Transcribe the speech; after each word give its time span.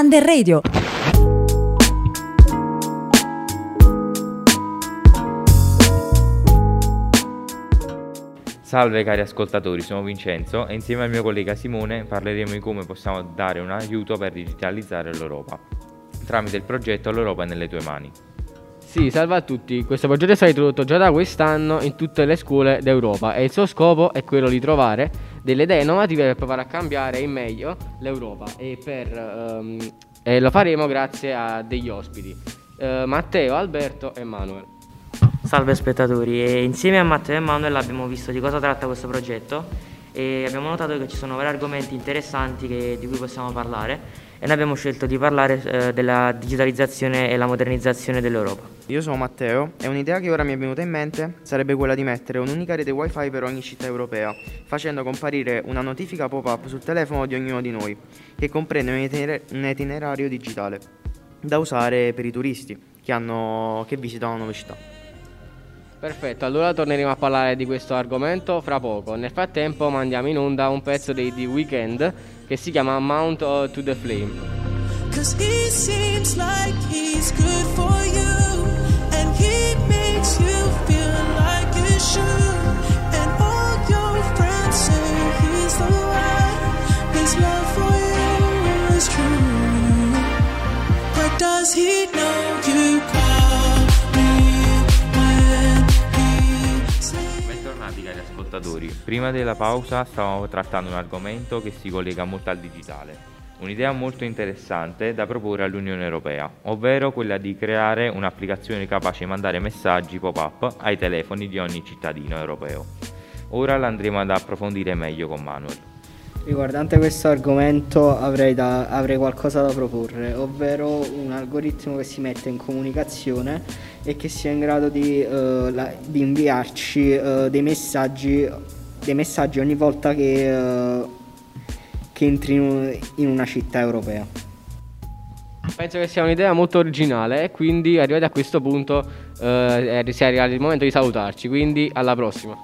Under 0.00 0.24
Radio. 0.24 0.62
Salve 8.62 9.04
cari 9.04 9.20
ascoltatori, 9.20 9.82
sono 9.82 10.02
Vincenzo 10.02 10.66
e 10.66 10.72
insieme 10.72 11.02
al 11.02 11.10
mio 11.10 11.22
collega 11.22 11.54
Simone 11.54 12.04
parleremo 12.04 12.52
di 12.52 12.60
come 12.60 12.86
possiamo 12.86 13.20
dare 13.20 13.60
un 13.60 13.70
aiuto 13.70 14.16
per 14.16 14.32
digitalizzare 14.32 15.12
l'Europa 15.12 15.58
tramite 16.30 16.56
il 16.56 16.62
progetto 16.62 17.10
L'Europa 17.10 17.42
è 17.42 17.46
nelle 17.46 17.66
tue 17.66 17.82
mani. 17.82 18.08
Sì, 18.78 19.10
salve 19.10 19.34
a 19.34 19.40
tutti. 19.40 19.84
Questo 19.84 20.06
progetto 20.06 20.32
è 20.32 20.34
stato 20.34 20.50
introdotto 20.50 20.84
già 20.84 20.96
da 20.96 21.10
quest'anno 21.10 21.80
in 21.82 21.96
tutte 21.96 22.24
le 22.24 22.36
scuole 22.36 22.78
d'Europa 22.80 23.34
e 23.34 23.44
il 23.44 23.50
suo 23.50 23.66
scopo 23.66 24.12
è 24.12 24.22
quello 24.22 24.48
di 24.48 24.60
trovare 24.60 25.10
delle 25.42 25.64
idee 25.64 25.82
innovative 25.82 26.24
per 26.24 26.34
provare 26.36 26.62
a 26.62 26.64
cambiare 26.66 27.18
in 27.18 27.30
meglio 27.30 27.76
l'Europa 28.00 28.46
e, 28.56 28.78
per, 28.82 29.56
um, 29.58 29.78
e 30.22 30.40
lo 30.40 30.50
faremo 30.50 30.86
grazie 30.86 31.34
a 31.34 31.62
degli 31.62 31.88
ospiti, 31.88 32.36
uh, 32.78 33.04
Matteo, 33.04 33.54
Alberto 33.54 34.14
e 34.14 34.24
Manuel. 34.24 34.64
Salve 35.42 35.74
spettatori, 35.74 36.42
e 36.44 36.62
insieme 36.62 36.98
a 36.98 37.02
Matteo 37.02 37.36
e 37.36 37.40
Manuel 37.40 37.74
abbiamo 37.74 38.06
visto 38.06 38.30
di 38.30 38.40
cosa 38.40 38.60
tratta 38.60 38.86
questo 38.86 39.08
progetto 39.08 39.64
e 40.12 40.44
abbiamo 40.46 40.68
notato 40.68 40.98
che 40.98 41.08
ci 41.08 41.16
sono 41.16 41.36
vari 41.36 41.48
argomenti 41.48 41.94
interessanti 41.94 42.66
che, 42.66 42.96
di 42.98 43.06
cui 43.06 43.18
possiamo 43.18 43.52
parlare 43.52 44.28
e 44.38 44.44
noi 44.46 44.52
abbiamo 44.52 44.74
scelto 44.74 45.04
di 45.04 45.18
parlare 45.18 45.62
eh, 45.62 45.92
della 45.92 46.32
digitalizzazione 46.32 47.30
e 47.30 47.36
la 47.36 47.46
modernizzazione 47.46 48.22
dell'Europa. 48.22 48.66
Io 48.86 49.02
sono 49.02 49.16
Matteo 49.16 49.72
e 49.78 49.86
un'idea 49.86 50.18
che 50.18 50.30
ora 50.30 50.42
mi 50.42 50.54
è 50.54 50.58
venuta 50.58 50.80
in 50.80 50.88
mente 50.88 51.34
sarebbe 51.42 51.74
quella 51.74 51.94
di 51.94 52.02
mettere 52.02 52.38
un'unica 52.38 52.74
rete 52.74 52.90
wifi 52.90 53.30
per 53.30 53.44
ogni 53.44 53.60
città 53.60 53.86
europea, 53.86 54.34
facendo 54.64 55.02
comparire 55.02 55.62
una 55.66 55.82
notifica 55.82 56.28
pop-up 56.28 56.66
sul 56.66 56.80
telefono 56.80 57.26
di 57.26 57.34
ognuno 57.34 57.60
di 57.60 57.70
noi, 57.70 57.96
che 58.34 58.48
comprende 58.48 58.92
un 59.52 59.64
itinerario 59.66 60.28
digitale, 60.28 60.80
da 61.38 61.58
usare 61.58 62.12
per 62.14 62.24
i 62.24 62.32
turisti 62.32 62.76
che, 63.02 63.12
hanno, 63.12 63.84
che 63.86 63.96
visitano 63.96 64.38
nuove 64.38 64.54
città. 64.54 64.99
Perfetto, 66.00 66.46
allora 66.46 66.72
torneremo 66.72 67.10
a 67.10 67.16
parlare 67.16 67.56
di 67.56 67.66
questo 67.66 67.94
argomento 67.94 68.62
fra 68.62 68.80
poco. 68.80 69.16
Nel 69.16 69.30
frattempo 69.30 69.90
mandiamo 69.90 70.28
in 70.28 70.38
onda 70.38 70.70
un 70.70 70.80
pezzo 70.80 71.12
dei 71.12 71.30
The 71.34 71.44
Weeknd 71.44 72.14
che 72.46 72.56
si 72.56 72.70
chiama 72.70 72.98
Mount 72.98 73.40
to 73.70 73.82
the 73.82 73.94
Flame. 73.94 74.32
Cause 75.12 75.36
he 75.38 75.68
seems 75.68 76.36
like 76.36 76.74
he's 76.88 77.30
good 77.32 77.66
for 77.74 78.02
you 78.06 78.64
and 79.12 79.36
he 79.36 79.74
makes 79.88 80.38
you 80.40 80.70
feel 80.86 81.12
like 81.36 81.76
you 81.76 82.00
should 82.00 82.56
and 83.12 83.30
all 83.38 83.76
your 83.90 84.22
friends 84.36 84.76
say 84.76 84.94
he's 85.42 85.76
the 85.76 85.84
one 85.84 87.12
his 87.12 87.36
love 87.38 87.66
for 87.74 87.92
you 87.92 88.96
is 88.96 89.06
true 89.06 90.12
but 91.12 91.38
does 91.38 91.74
he 91.74 92.06
know 92.14 92.19
ascoltatori, 98.50 98.88
prima 99.04 99.30
della 99.30 99.54
pausa 99.54 100.04
stavamo 100.04 100.48
trattando 100.48 100.90
un 100.90 100.96
argomento 100.96 101.62
che 101.62 101.70
si 101.70 101.88
collega 101.88 102.24
molto 102.24 102.50
al 102.50 102.58
digitale, 102.58 103.16
un'idea 103.60 103.92
molto 103.92 104.24
interessante 104.24 105.14
da 105.14 105.26
proporre 105.26 105.62
all'Unione 105.62 106.02
Europea, 106.02 106.50
ovvero 106.62 107.12
quella 107.12 107.38
di 107.38 107.56
creare 107.56 108.08
un'applicazione 108.08 108.88
capace 108.88 109.24
di 109.24 109.30
mandare 109.30 109.60
messaggi 109.60 110.18
pop-up 110.18 110.76
ai 110.78 110.98
telefoni 110.98 111.48
di 111.48 111.58
ogni 111.58 111.84
cittadino 111.84 112.36
europeo. 112.36 112.84
Ora 113.50 113.76
l'andremo 113.76 114.20
ad 114.20 114.30
approfondire 114.30 114.94
meglio 114.94 115.28
con 115.28 115.42
Manuel. 115.42 115.78
Riguardante 116.42 116.96
questo 116.96 117.28
argomento 117.28 118.16
avrei, 118.16 118.54
da, 118.54 118.88
avrei, 118.88 119.18
qualcosa 119.18 119.60
da 119.60 119.72
proporre, 119.72 120.32
ovvero 120.32 120.88
un 120.88 121.32
algoritmo 121.32 121.96
che 121.96 122.04
si 122.04 122.20
mette 122.20 122.48
in 122.48 122.56
comunicazione 122.56 123.62
e 124.02 124.16
che 124.16 124.28
sia 124.28 124.50
in 124.50 124.58
grado 124.58 124.88
di, 124.88 125.22
uh, 125.22 125.70
la, 125.70 125.92
di 126.02 126.20
inviarci 126.20 127.10
uh, 127.10 127.48
dei, 127.50 127.60
messaggi, 127.60 128.48
dei, 129.04 129.14
messaggi, 129.14 129.60
ogni 129.60 129.74
volta 129.74 130.14
che, 130.14 130.50
uh, 130.50 131.16
che 132.10 132.24
entri 132.24 132.54
in, 132.54 132.98
in 133.16 133.28
una 133.28 133.44
città 133.44 133.80
europea. 133.80 134.26
Penso 135.76 135.98
che 135.98 136.08
sia 136.08 136.22
un'idea 136.22 136.54
molto 136.54 136.78
originale 136.78 137.44
e 137.44 137.50
quindi 137.50 137.98
arrivati 137.98 138.24
a 138.24 138.30
questo 138.30 138.60
punto 138.60 139.04
eh, 139.40 140.04
si 140.08 140.22
è 140.22 140.26
arrivato 140.26 140.52
il 140.52 140.60
momento 140.60 140.84
di 140.84 140.90
salutarci, 140.90 141.48
quindi 141.48 141.88
alla 141.92 142.14
prossima. 142.14 142.56